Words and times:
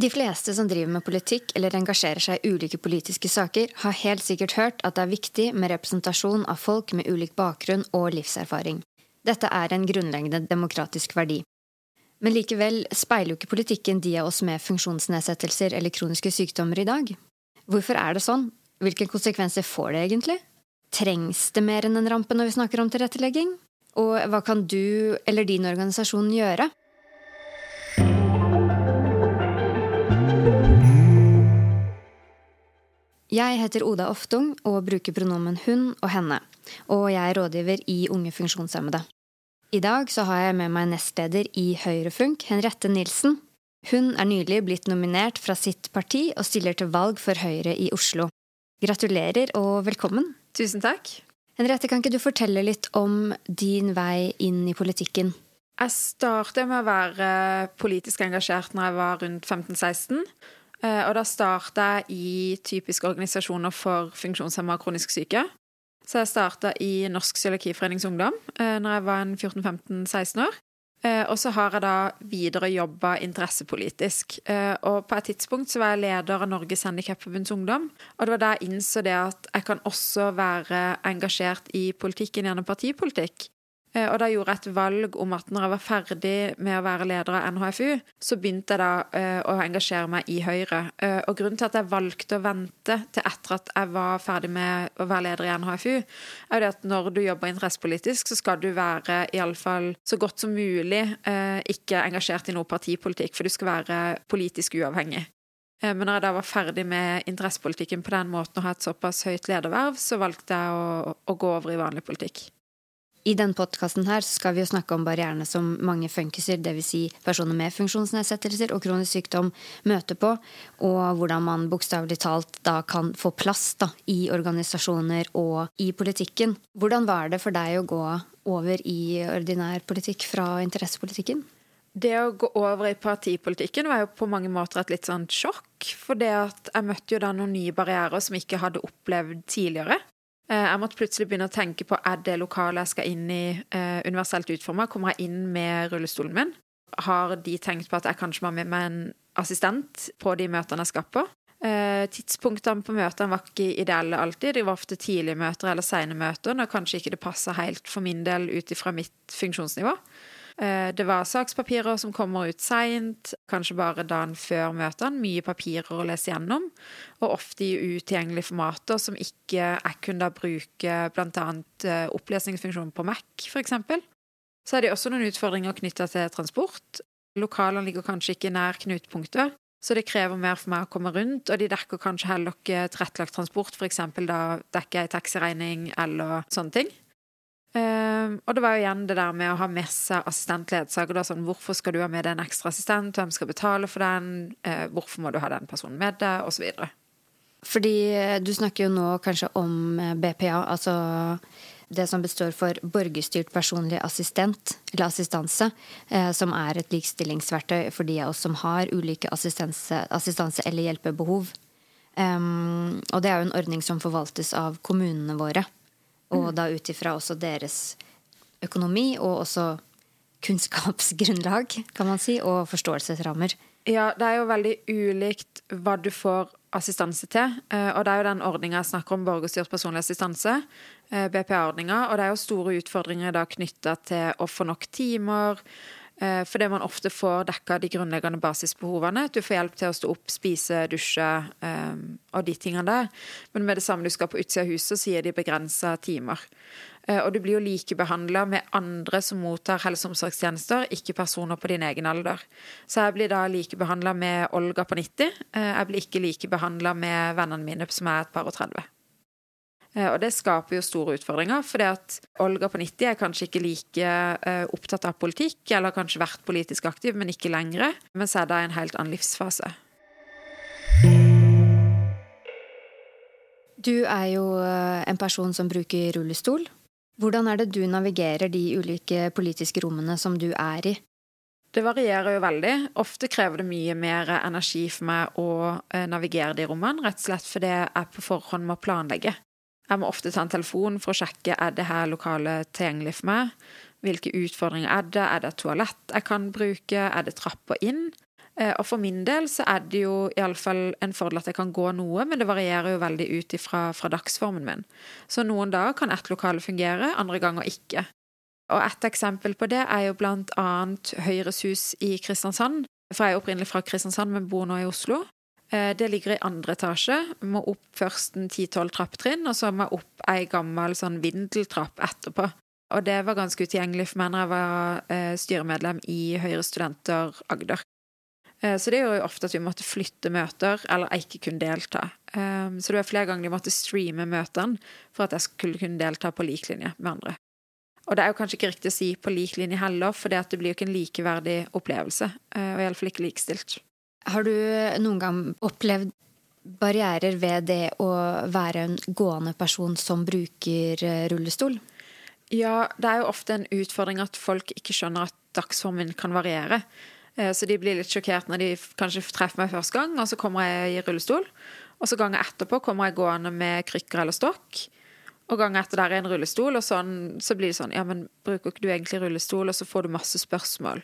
De 0.00 0.08
fleste 0.10 0.54
som 0.54 0.68
driver 0.68 0.92
med 0.94 1.04
politikk 1.04 1.50
eller 1.58 1.74
engasjerer 1.76 2.22
seg 2.24 2.40
i 2.40 2.50
ulike 2.54 2.78
politiske 2.80 3.28
saker, 3.28 3.72
har 3.82 3.98
helt 4.00 4.24
sikkert 4.24 4.54
hørt 4.56 4.78
at 4.86 4.96
det 4.96 5.02
er 5.02 5.10
viktig 5.10 5.46
med 5.52 5.68
representasjon 5.74 6.46
av 6.48 6.56
folk 6.62 6.94
med 6.96 7.10
ulik 7.10 7.34
bakgrunn 7.36 7.84
og 7.92 8.14
livserfaring. 8.16 8.78
Dette 9.28 9.50
er 9.52 9.74
en 9.74 9.84
grunnleggende 9.84 10.40
demokratisk 10.48 11.12
verdi. 11.18 11.42
Men 12.24 12.32
likevel 12.32 12.86
speiler 12.96 13.34
jo 13.34 13.40
ikke 13.40 13.52
politikken 13.52 14.00
de 14.00 14.14
av 14.22 14.30
oss 14.30 14.40
med 14.46 14.62
funksjonsnedsettelser 14.64 15.76
eller 15.76 15.92
kroniske 15.92 16.32
sykdommer 16.32 16.80
i 16.80 16.88
dag. 16.88 17.12
Hvorfor 17.68 18.00
er 18.00 18.16
det 18.16 18.24
sånn? 18.24 18.48
Hvilke 18.80 19.08
konsekvenser 19.10 19.66
får 19.66 19.92
det 19.92 20.04
egentlig? 20.06 20.38
Trengs 20.96 21.50
det 21.52 21.66
mer 21.66 21.84
enn 21.84 22.00
en 22.00 22.08
rampe 22.08 22.36
når 22.36 22.48
vi 22.48 22.56
snakker 22.56 22.80
om 22.80 22.88
tilrettelegging? 22.92 23.52
Og 24.00 24.16
hva 24.32 24.40
kan 24.46 24.64
du 24.64 25.18
eller 25.28 25.44
din 25.44 25.68
organisasjon 25.68 26.32
gjøre? 26.32 26.70
Jeg 33.30 33.60
heter 33.60 33.84
Oda 33.86 34.08
Oftung 34.10 34.56
og 34.66 34.88
bruker 34.88 35.14
pronomen 35.14 35.54
hun 35.62 35.92
og 36.02 36.10
henne, 36.10 36.40
og 36.90 37.04
jeg 37.12 37.22
er 37.22 37.36
rådgiver 37.38 37.84
i 37.86 38.08
Unge 38.10 38.32
funksjonshemmede. 38.34 39.04
I 39.70 39.78
dag 39.78 40.10
så 40.10 40.24
har 40.26 40.48
jeg 40.48 40.56
med 40.58 40.72
meg 40.74 40.88
nestleder 40.90 41.46
i 41.54 41.76
Høyrefunk, 41.78 42.42
Henriette 42.50 42.90
Nilsen. 42.90 43.38
Hun 43.92 44.16
er 44.18 44.26
nylig 44.26 44.58
blitt 44.66 44.90
nominert 44.90 45.38
fra 45.38 45.54
sitt 45.54 45.92
parti 45.94 46.32
og 46.34 46.42
stiller 46.48 46.74
til 46.74 46.90
valg 46.90 47.22
for 47.22 47.38
Høyre 47.38 47.70
i 47.78 47.92
Oslo. 47.94 48.26
Gratulerer 48.82 49.54
og 49.54 49.86
velkommen. 49.86 50.32
Tusen 50.50 50.82
takk. 50.82 51.20
Henriette, 51.54 51.86
kan 51.86 52.02
ikke 52.02 52.16
du 52.16 52.18
fortelle 52.18 52.66
litt 52.66 52.90
om 52.98 53.30
din 53.46 53.94
vei 53.94 54.32
inn 54.42 54.64
i 54.66 54.74
politikken? 54.74 55.30
Jeg 55.78 55.94
startet 55.94 56.66
med 56.66 56.82
å 56.82 56.88
være 56.90 57.28
politisk 57.78 58.26
engasjert 58.26 58.74
når 58.74 58.90
jeg 58.90 58.98
var 58.98 59.22
rundt 59.22 59.46
15-16. 59.46 60.26
Eh, 60.80 61.02
og 61.08 61.14
da 61.18 61.24
starta 61.28 61.86
jeg 61.98 62.16
i 62.16 62.56
typiske 62.64 63.08
organisasjoner 63.08 63.74
for 63.74 64.14
funksjonshemma 64.16 64.78
og 64.78 64.84
kronisk 64.86 65.12
syke. 65.12 65.44
Så 66.06 66.22
jeg 66.22 66.30
starta 66.30 66.72
i 66.80 67.06
Norsk 67.12 67.38
cøliakiforenings 67.38 68.06
ungdom 68.08 68.34
eh, 68.56 68.78
når 68.80 68.96
jeg 68.96 69.06
var 69.06 69.34
14-15-16 69.36 70.42
år. 70.46 70.58
Eh, 71.04 71.22
og 71.32 71.38
så 71.40 71.52
har 71.56 71.76
jeg 71.76 71.84
da 71.84 71.94
videre 72.32 72.72
jobba 72.72 73.14
interessepolitisk. 73.24 74.40
Og 74.88 75.06
på 75.08 75.16
et 75.16 75.30
tidspunkt 75.30 75.72
så 75.72 75.80
var 75.80 75.94
jeg 75.94 76.04
leder 76.06 76.42
av 76.42 76.48
Norges 76.48 76.84
Handikapforbunds 76.88 77.52
Ungdom. 77.54 77.88
Og 78.16 78.26
det 78.26 78.36
var 78.36 78.42
da 78.42 78.50
jeg 78.56 78.70
innså 78.70 79.04
det 79.04 79.16
at 79.16 79.48
jeg 79.52 79.68
kan 79.68 79.80
også 79.88 80.32
være 80.36 80.82
engasjert 81.08 81.72
i 81.76 81.90
politikken 81.92 82.48
gjennom 82.48 82.68
partipolitikk. 82.68 83.48
Eh, 83.90 84.06
og 84.06 84.20
da 84.22 84.28
gjorde 84.30 84.54
jeg 84.54 84.60
et 84.60 84.74
valg 84.76 85.16
om 85.18 85.32
at 85.34 85.48
når 85.50 85.64
jeg 85.64 85.72
var 85.72 85.82
ferdig 85.82 86.34
med 86.62 86.78
å 86.78 86.84
være 86.86 87.08
leder 87.10 87.36
av 87.36 87.46
NHFU, 87.56 87.88
så 88.22 88.36
begynte 88.38 88.76
jeg 88.76 88.82
da 88.82 88.90
uh, 89.10 89.40
å 89.50 89.56
engasjere 89.64 90.10
meg 90.12 90.30
i 90.30 90.36
Høyre. 90.44 90.80
Uh, 91.02 91.18
og 91.26 91.40
grunnen 91.40 91.58
til 91.58 91.66
at 91.66 91.78
jeg 91.80 91.90
valgte 91.90 92.38
å 92.38 92.44
vente 92.44 92.98
til 93.10 93.26
etter 93.32 93.56
at 93.56 93.72
jeg 93.74 93.90
var 93.96 94.22
ferdig 94.22 94.52
med 94.54 95.02
å 95.02 95.08
være 95.10 95.26
leder 95.26 95.48
i 95.48 95.56
NHFU, 95.64 95.96
er 95.96 96.54
jo 96.54 96.62
det 96.62 96.70
at 96.70 96.86
når 96.92 97.10
du 97.16 97.20
jobber 97.24 97.50
interessepolitisk, 97.50 98.30
så 98.30 98.38
skal 98.38 98.62
du 98.62 98.68
være 98.76 99.24
iallfall 99.34 99.90
så 100.06 100.20
godt 100.22 100.44
som 100.44 100.54
mulig 100.54 101.02
uh, 101.26 101.58
ikke 101.66 102.04
engasjert 102.04 102.52
i 102.52 102.54
noe 102.54 102.70
partipolitikk, 102.70 103.34
for 103.34 103.48
du 103.48 103.52
skal 103.52 103.72
være 103.72 104.00
politisk 104.30 104.78
uavhengig. 104.78 105.26
Men 105.80 106.04
når 106.04 106.18
jeg 106.18 106.22
da 106.26 106.30
var 106.36 106.44
ferdig 106.44 106.82
med 106.84 107.28
interessepolitikken 107.30 108.02
på 108.04 108.12
den 108.12 108.28
måten 108.28 108.60
og 108.60 108.66
har 108.66 108.76
et 108.76 108.84
såpass 108.84 109.22
høyt 109.24 109.48
lederverv, 109.48 109.96
så 109.96 110.20
valgte 110.20 110.52
jeg 110.52 110.76
å, 110.76 111.14
å 111.24 111.38
gå 111.40 111.54
over 111.56 111.72
i 111.72 111.80
vanlig 111.80 112.04
politikk. 112.04 112.50
I 113.28 113.34
denne 113.36 113.52
podkasten 113.52 114.06
skal 114.24 114.54
vi 114.56 114.64
snakke 114.64 114.94
om 114.96 115.04
barrierene 115.04 115.44
som 115.44 115.74
mange 115.84 116.08
funkiser, 116.08 116.56
dvs. 116.56 116.86
Si 116.90 117.00
personer 117.24 117.54
med 117.54 117.74
funksjonsnedsettelser 117.74 118.72
og 118.72 118.80
kronisk 118.82 119.12
sykdom, 119.12 119.50
møter 119.84 120.16
på, 120.16 120.32
og 120.80 121.00
hvordan 121.18 121.44
man 121.44 121.68
bokstavelig 121.68 122.16
talt 122.24 122.62
da 122.64 122.80
kan 122.82 123.12
få 123.12 123.30
plass 123.36 123.74
da, 123.76 123.90
i 124.08 124.30
organisasjoner 124.32 125.28
og 125.36 125.68
i 125.78 125.90
politikken. 125.92 126.56
Hvordan 126.72 127.04
var 127.06 127.28
det 127.28 127.42
for 127.44 127.52
deg 127.52 127.82
å 127.82 127.86
gå 127.86 128.02
over 128.48 128.80
i 128.88 129.20
ordinær 129.28 129.84
politikk 129.84 130.24
fra 130.30 130.54
interessepolitikken? 130.64 131.44
Det 131.92 132.14
å 132.22 132.32
gå 132.38 132.48
over 132.54 132.88
i 132.88 132.96
partipolitikken 132.96 133.88
var 133.90 134.04
jo 134.04 134.12
på 134.16 134.28
mange 134.30 134.48
måter 134.52 134.80
et 134.80 134.92
litt 134.94 135.08
sånn 135.08 135.26
sjokk. 135.28 135.90
For 135.98 136.16
det 136.16 136.30
at 136.30 136.70
jeg 136.72 136.86
møtte 136.86 137.16
jo 137.16 137.20
da 137.20 137.34
noen 137.36 137.52
nye 137.52 137.74
barrierer 137.74 138.22
som 138.22 138.36
jeg 138.36 138.46
ikke 138.46 138.62
hadde 138.62 138.84
opplevd 138.86 139.44
tidligere. 139.50 139.98
Eh, 140.50 140.66
jeg 140.66 140.80
måtte 140.82 140.98
plutselig 140.98 141.28
begynne 141.30 141.46
å 141.46 141.52
tenke 141.52 141.86
på 141.86 141.98
er 142.02 142.22
det 142.26 142.36
lokalet 142.40 142.82
jeg 142.82 142.92
skal 142.94 143.10
inn 143.12 143.30
i, 143.30 143.62
eh, 143.70 144.00
universelt 144.06 144.50
utforma. 144.50 144.88
Kommer 144.90 145.14
jeg 145.14 145.28
inn 145.28 145.52
med 145.52 145.92
rullestolen 145.92 146.34
min? 146.34 146.54
Har 146.98 147.36
de 147.36 147.58
tenkt 147.58 147.88
på 147.88 147.96
at 147.96 148.04
jeg 148.04 148.18
kanskje 148.18 148.42
må 148.42 148.46
ha 148.46 148.50
med 148.50 148.66
meg 148.66 148.86
en 148.86 149.14
assistent 149.36 150.10
på 150.18 150.36
de 150.36 150.48
møtene 150.48 150.82
jeg 150.82 150.90
skal 150.90 151.04
på? 151.04 151.28
Eh, 151.62 152.06
tidspunktene 152.08 152.82
på 152.82 152.94
møtene 152.96 153.28
var 153.28 153.44
ikke 153.44 153.78
ideelle 153.78 154.16
alltid. 154.16 154.54
De 154.54 154.62
var 154.62 154.72
ofte 154.72 154.96
tidlige 154.96 155.36
møter 155.36 155.70
eller 155.70 155.82
seine 155.82 156.14
møter 156.14 156.54
når 156.54 156.70
kanskje 156.72 156.98
ikke 156.98 157.10
det 157.10 157.20
passa 157.20 157.52
helt 157.52 157.86
for 157.86 158.00
min 158.00 158.24
del 158.24 158.48
ut 158.48 158.72
ifra 158.72 158.92
mitt 158.92 159.12
funksjonsnivå. 159.28 159.94
Eh, 160.60 160.94
det 160.94 161.06
var 161.08 161.24
sakspapirer 161.24 161.96
som 161.96 162.12
kommer 162.12 162.50
ut 162.50 162.60
seint, 162.60 163.32
kanskje 163.48 163.78
bare 163.78 164.04
dagen 164.04 164.34
før 164.36 164.74
møtene. 164.76 165.16
Mye 165.22 165.44
papirer 165.44 165.88
å 165.96 166.04
lese 166.04 166.34
gjennom, 166.34 166.66
og 167.22 167.32
ofte 167.32 167.64
i 167.64 167.96
utilgjengelige 167.96 168.50
formater 168.50 169.00
som 169.00 169.16
ikke 169.16 169.70
jeg 169.78 170.00
kunne 170.04 170.28
bruke 170.36 170.98
bl.a. 171.16 171.46
Eh, 171.88 172.12
opplesningsfunksjonen 172.12 172.92
på 172.92 173.06
Mac, 173.08 173.24
f.eks. 173.48 173.72
Så 174.68 174.76
er 174.76 174.84
det 174.84 174.92
også 174.92 175.12
noen 175.12 175.24
utfordringer 175.30 175.80
knytta 175.80 176.10
til 176.12 176.28
transport. 176.34 177.00
Lokalene 177.40 177.86
ligger 177.88 178.04
kanskje 178.04 178.36
ikke 178.36 178.52
nær 178.52 178.76
knutepunktet, 178.82 179.56
så 179.80 179.96
det 179.96 180.04
krever 180.10 180.36
mer 180.36 180.60
for 180.60 180.74
meg 180.74 180.84
å 180.84 180.92
komme 180.92 181.14
rundt. 181.14 181.48
Og 181.48 181.56
de 181.56 181.70
dekker 181.72 182.02
kanskje 182.02 182.34
heller 182.34 182.52
ikke 182.58 182.84
tilrettelagt 182.92 183.38
transport, 183.38 183.80
f.eks. 183.80 184.02
da 184.28 184.42
dekker 184.76 185.06
jeg 185.06 185.14
taxiregning 185.16 185.88
eller 185.96 186.44
sånne 186.52 186.82
ting. 186.82 186.92
Uh, 188.20 188.38
og 188.44 188.56
det 188.56 188.64
var 188.64 188.76
jo 188.76 188.84
igjen 188.84 189.06
det 189.08 189.18
der 189.18 189.34
med 189.36 189.54
å 189.54 189.58
ha 189.60 189.70
med 189.72 189.88
seg 189.90 190.28
assistentledsager. 190.28 191.22
Sånn, 191.26 191.44
hvorfor 191.48 191.78
skal 191.78 191.96
du 191.96 192.02
ha 192.04 192.10
med 192.12 192.28
deg 192.28 192.36
en 192.36 192.44
ekstra 192.44 192.72
assistent? 192.72 193.16
Hvem 193.16 193.32
skal 193.34 193.50
betale 193.50 193.90
for 193.90 194.04
den? 194.04 194.50
Uh, 194.66 194.86
hvorfor 194.92 195.24
må 195.24 195.32
du 195.34 195.40
ha 195.42 195.52
den 195.52 195.70
personen 195.70 196.00
med 196.00 196.20
deg? 196.22 196.46
Og 196.46 196.54
så 196.56 196.68
videre. 196.68 196.92
Fordi 197.66 198.12
eh, 198.16 198.38
du 198.40 198.52
snakker 198.54 198.86
jo 198.86 198.94
nå 198.94 199.10
kanskje 199.24 199.50
om 199.58 200.00
eh, 200.00 200.14
BPA, 200.16 200.64
altså 200.64 200.94
det 201.90 202.06
som 202.06 202.22
består 202.22 202.54
for 202.54 202.78
borgerstyrt 202.82 203.50
personlig 203.52 203.98
assistent, 204.00 204.76
eller 204.92 205.08
assistanse, 205.08 205.70
eh, 206.08 206.30
som 206.36 206.54
er 206.56 206.78
et 206.78 206.94
likestillingsverktøy 206.94 207.90
for 207.92 208.08
de 208.08 208.20
av 208.22 208.32
oss 208.32 208.44
som 208.46 208.54
har 208.62 208.92
ulike 208.94 209.30
assistanse, 209.34 210.04
assistanse 210.08 210.64
eller 210.68 210.88
hjelpebehov. 210.88 211.50
Um, 212.20 213.00
og 213.14 213.22
det 213.22 213.30
er 213.30 213.38
jo 213.38 213.48
en 213.48 213.58
ordning 213.58 213.82
som 213.86 214.00
forvaltes 214.02 214.50
av 214.58 214.80
kommunene 214.86 215.36
våre. 215.38 215.64
Og 216.34 216.50
mm. 216.50 216.54
da 216.58 216.66
ut 216.70 216.90
ifra 216.92 217.14
også 217.18 217.36
deres 217.38 217.96
økonomi 218.64 219.14
og 219.18 219.42
også 219.44 219.66
kunnskapsgrunnlag, 220.44 221.82
kan 221.94 222.08
man 222.08 222.20
si, 222.20 222.38
og 222.42 222.68
forståelsesrammer. 222.70 223.56
Ja, 223.88 224.10
det 224.16 224.26
er 224.26 224.40
jo 224.40 224.48
veldig 224.48 224.72
ulikt 224.92 225.62
hva 225.72 225.96
du 226.00 226.10
får 226.12 226.50
assistanse 226.76 227.26
til. 227.32 227.56
Eh, 227.72 227.90
og 227.96 228.04
det 228.06 228.12
er 228.12 228.20
jo 228.20 228.28
den 228.28 228.42
ordninga 228.46 228.80
jeg 228.80 228.90
snakker 228.92 229.16
om, 229.16 229.24
borgerstyrt 229.26 229.70
personlig 229.72 230.04
assistanse, 230.04 230.60
eh, 231.10 231.28
BPA-ordninga. 231.32 232.10
Og 232.10 232.18
det 232.18 232.26
er 232.26 232.32
jo 232.32 232.42
store 232.44 232.76
utfordringer 232.80 233.34
da 233.34 233.46
knytta 233.48 233.96
til 234.04 234.36
å 234.38 234.48
få 234.48 234.68
nok 234.68 234.86
timer, 234.92 235.60
fordi 236.20 236.66
man 236.68 236.82
ofte 236.84 237.08
får 237.08 237.46
dekka 237.48 237.78
de 237.80 237.88
grunnleggende 237.88 238.40
basisbehovene. 238.42 239.22
Du 239.32 239.40
får 239.40 239.56
hjelp 239.56 239.76
til 239.80 239.88
å 239.88 239.96
stå 239.96 240.10
opp, 240.12 240.28
spise, 240.28 240.82
dusje 240.92 241.28
um, 241.64 242.02
og 242.36 242.44
de 242.44 242.54
tingene 242.60 242.84
der. 242.84 243.08
Men 243.54 243.66
med 243.68 243.80
det 243.80 243.84
samme 243.86 244.04
du 244.04 244.12
skal 244.12 244.28
på 244.28 244.40
utsida 244.40 244.66
av 244.66 244.72
huset, 244.72 245.00
så 245.00 245.14
gir 245.14 245.24
de 245.24 245.32
begrensa 245.36 245.94
timer. 246.02 246.42
Uh, 247.08 247.22
og 247.24 247.32
du 247.34 247.40
blir 247.40 247.56
jo 247.56 247.64
likebehandla 247.64 248.44
med 248.52 248.76
andre 248.76 249.22
som 249.24 249.40
mottar 249.40 249.80
helse- 249.86 250.08
og 250.08 250.14
omsorgstjenester, 250.14 250.90
ikke 250.92 251.16
personer 251.22 251.60
på 251.60 251.72
din 251.72 251.88
egen 251.88 252.08
alder. 252.10 252.44
Så 252.84 253.06
jeg 253.06 253.16
blir 253.16 253.32
da 253.32 253.46
likebehandla 253.48 254.14
med 254.14 254.56
Olga 254.56 254.84
på 254.84 255.00
90. 255.00 255.44
Uh, 255.56 255.72
jeg 255.72 255.90
blir 255.90 256.04
ikke 256.04 256.24
likebehandla 256.28 256.94
med 256.94 257.36
vennene 257.40 257.64
mine 257.64 257.88
som 257.90 258.12
er 258.12 258.26
et 258.26 258.34
par 258.34 258.48
og 258.48 258.56
30. 258.60 258.84
Eh, 259.96 260.06
og 260.06 260.20
det 260.22 260.30
skaper 260.34 260.78
jo 260.78 260.84
store 260.86 261.16
utfordringer, 261.18 261.64
fordi 261.66 261.86
at 261.90 262.18
Olga 262.42 262.70
på 262.70 262.78
90 262.78 263.10
er 263.10 263.18
kanskje 263.18 263.48
ikke 263.48 263.62
like 263.64 264.06
eh, 264.06 264.64
opptatt 264.70 265.08
av 265.08 265.18
politikk, 265.18 265.64
eller 265.74 265.94
kanskje 265.94 266.22
vært 266.22 266.44
politisk 266.46 266.86
aktiv, 266.90 267.18
men 267.18 267.32
ikke 267.32 267.50
lenger, 267.50 267.96
mens 268.14 268.36
jeg 268.38 268.50
da 268.50 268.60
er 268.60 268.68
i 268.68 268.70
en 268.70 268.78
helt 268.78 268.98
annen 268.98 269.16
livsfase. 269.16 269.72
Du 273.80 273.96
er 274.04 274.26
jo 274.36 274.44
eh, 274.62 275.02
en 275.10 275.18
person 275.18 275.54
som 275.56 275.70
bruker 275.70 276.14
rullestol. 276.18 276.68
Hvordan 277.20 277.50
er 277.50 277.60
det 277.60 277.72
du 277.74 277.82
navigerer 277.88 278.48
de 278.52 278.62
ulike 278.78 279.28
politiske 279.36 279.82
rommene 279.82 280.16
som 280.20 280.38
du 280.40 280.52
er 280.54 280.86
i? 280.86 280.96
Det 281.70 281.82
varierer 281.86 282.34
jo 282.34 282.40
veldig. 282.42 282.72
Ofte 282.98 283.28
krever 283.30 283.60
det 283.60 283.66
mye 283.68 283.94
mer 283.94 284.30
energi 284.40 284.88
for 284.90 285.06
meg 285.06 285.36
å 285.38 285.50
navigere 286.10 286.56
de 286.58 286.64
rommene, 286.66 287.04
rett 287.04 287.20
og 287.20 287.26
slett 287.28 287.46
fordi 287.46 287.70
jeg 287.70 288.08
på 288.16 288.24
forhånd 288.26 288.66
må 288.66 288.74
planlegge. 288.82 289.36
Jeg 289.90 289.98
må 289.98 290.06
ofte 290.06 290.30
ta 290.30 290.44
en 290.44 290.52
telefon 290.52 290.98
for 291.02 291.12
å 291.12 291.20
sjekke 291.24 291.56
er 291.58 291.74
det 291.74 291.88
her 291.88 292.06
lokalet 292.10 292.70
tilgjengelig 292.76 293.16
for 293.18 293.30
meg. 293.32 293.54
Hvilke 294.06 294.32
utfordringer 294.38 294.90
er 294.94 295.08
det? 295.12 295.24
Er 295.24 295.42
det 295.42 295.50
et 295.50 295.62
toalett 295.64 296.14
jeg 296.14 296.26
kan 296.28 296.50
bruke? 296.54 297.06
Er 297.10 297.26
det 297.26 297.34
trapper 297.40 297.80
inn? 297.84 298.12
Eh, 298.60 298.72
og 298.76 298.86
for 298.86 299.02
min 299.02 299.24
del 299.26 299.48
så 299.50 299.64
er 299.70 299.82
det 299.90 300.04
jo 300.04 300.14
iallfall 300.38 300.94
en 301.02 301.14
fordel 301.16 301.40
at 301.40 301.50
jeg 301.50 301.58
kan 301.58 301.72
gå 301.74 301.90
noe, 301.96 302.26
men 302.28 302.40
det 302.40 302.48
varierer 302.48 302.94
jo 302.94 303.02
veldig 303.02 303.26
ut 303.38 303.56
ifra 303.56 303.82
fra 303.96 304.10
dagsformen 304.12 304.66
min. 304.66 304.86
Så 305.30 305.44
noen 305.46 305.72
dager 305.74 305.96
kan 305.98 306.14
ett 306.14 306.30
lokale 306.32 306.62
fungere, 306.64 307.14
andre 307.18 307.42
ganger 307.42 307.68
ikke. 307.68 308.06
Og 308.70 308.78
et 308.84 309.06
eksempel 309.08 309.56
på 309.58 309.66
det 309.70 309.82
er 309.82 310.06
jo 310.06 310.16
blant 310.18 310.52
annet 310.60 311.14
Høyres 311.26 311.64
hus 311.66 311.84
i 311.98 312.14
Kristiansand. 312.22 312.84
For 313.10 313.26
jeg 313.26 313.34
er 313.34 313.40
opprinnelig 313.40 313.66
fra 313.72 313.82
Kristiansand, 313.82 314.30
men 314.30 314.46
bor 314.50 314.68
nå 314.70 314.78
i 314.78 314.86
Oslo. 314.86 315.24
Eh, 315.70 315.96
det 315.96 316.08
ligger 316.08 316.34
i 316.34 316.42
andre 316.42 316.74
etasje. 316.74 317.16
Må 317.46 317.62
opp 317.70 317.84
først 317.96 318.38
en 318.38 318.50
ti-tolv 318.50 318.90
trappetrinn, 318.94 319.46
og 319.46 319.54
så 319.56 319.70
må 319.70 319.86
jeg 319.86 320.00
opp 320.00 320.24
ei 320.32 320.48
gammel 320.50 320.96
sånn 320.98 321.20
vindeltrapp 321.22 322.02
etterpå. 322.02 322.48
Og 322.90 323.04
det 323.06 323.20
var 323.22 323.38
ganske 323.38 323.62
utilgjengelig 323.62 324.08
for 324.10 324.22
meg 324.22 324.32
når 324.34 324.42
jeg 324.42 324.50
var 324.50 325.02
eh, 325.14 325.34
styremedlem 325.38 326.00
i 326.10 326.22
Høyre 326.42 326.64
Studenter 326.66 327.36
Agder. 327.54 327.84
Eh, 328.58 328.74
så 328.82 328.90
det 328.90 329.04
gjorde 329.04 329.20
jo 329.20 329.28
ofte 329.28 329.46
at 329.46 329.54
vi 329.54 329.62
måtte 329.62 329.86
flytte 329.86 330.32
møter, 330.34 330.82
eller 330.90 331.14
ikke 331.14 331.44
kunne 331.46 331.62
delta. 331.62 332.08
Så 332.30 332.92
det 332.92 333.00
var 333.00 333.06
flere 333.08 333.26
ganger 333.26 333.48
de 333.48 333.50
måtte 333.50 333.72
streame 333.74 334.22
møtene 334.30 334.78
for 335.10 335.24
at 335.24 335.32
jeg 335.34 335.42
skulle 335.48 335.80
kunne 335.80 335.98
delta 335.98 336.30
på 336.30 336.44
lik 336.46 336.68
linje 336.68 336.92
med 337.00 337.08
andre. 337.16 337.32
Og 338.06 338.14
det 338.14 338.22
er 338.22 338.30
jo 338.30 338.36
kanskje 338.38 338.54
ikke 338.54 338.70
riktig 338.70 338.92
å 338.92 338.94
si 338.94 339.08
på 339.18 339.32
lik 339.34 339.56
linje 339.58 339.80
heller, 339.80 340.14
for 340.14 340.30
det 340.30 340.44
blir 340.54 340.70
jo 340.70 340.76
ikke 340.78 340.86
en 340.86 340.94
likeverdig 340.94 341.56
opplevelse. 341.74 342.30
Og 342.54 342.84
iallfall 342.84 343.10
ikke 343.10 343.26
likestilt. 343.26 343.80
Har 344.28 344.44
du 344.44 344.54
noen 345.00 345.20
gang 345.20 345.38
opplevd 345.64 346.12
barrierer 346.80 347.38
ved 347.40 347.68
det 347.70 347.84
å 348.04 348.10
være 348.52 348.84
en 348.84 348.98
gående 349.06 349.54
person 349.56 349.96
som 349.96 350.26
bruker 350.28 351.00
eh, 351.06 351.24
rullestol? 351.32 351.78
Ja, 352.52 352.90
det 353.00 353.08
er 353.08 353.22
jo 353.22 353.30
ofte 353.30 353.56
en 353.56 353.68
utfordring 353.72 354.20
at 354.22 354.36
folk 354.38 354.74
ikke 354.76 354.94
skjønner 354.96 355.30
at 355.30 355.36
dagsformen 355.56 356.12
kan 356.18 356.34
variere. 356.36 356.82
Eh, 357.36 357.52
så 357.56 357.66
de 357.66 357.78
blir 357.80 357.98
litt 357.98 358.12
sjokkert 358.12 358.50
når 358.50 358.62
de 358.62 358.70
kanskje 359.00 359.24
treffer 359.32 359.62
meg 359.62 359.72
første 359.72 359.96
gang, 359.96 360.16
og 360.18 360.28
så 360.28 360.38
kommer 360.40 360.66
jeg 360.68 360.98
i 360.98 361.04
rullestol. 361.06 361.46
Og 362.00 362.08
så 362.08 362.16
ganger 362.20 362.42
etterpå 362.42 362.80
kommer 362.84 363.08
jeg 363.08 363.18
gående 363.20 363.52
med 363.54 363.86
krykker 363.88 364.22
eller 364.22 364.36
stokk. 364.36 364.84
Og 365.50 365.58
gangen 365.58 365.80
etter 365.80 365.98
der 365.98 366.14
er 366.14 366.22
en 366.22 366.30
rullestol, 366.30 366.76
og 366.78 366.84
sånn, 366.84 367.14
så 367.42 367.56
blir 367.58 367.72
det 367.72 367.80
sånn 367.80 367.94
Ja, 367.96 368.04
men 368.06 368.28
bruker 368.46 368.70
ikke 368.70 368.84
du 368.84 368.92
egentlig 368.92 369.22
rullestol? 369.22 369.72
Og 369.72 369.76
så 369.76 369.88
får 369.88 370.06
du 370.06 370.14
masse 370.14 370.38
spørsmål. 370.38 371.02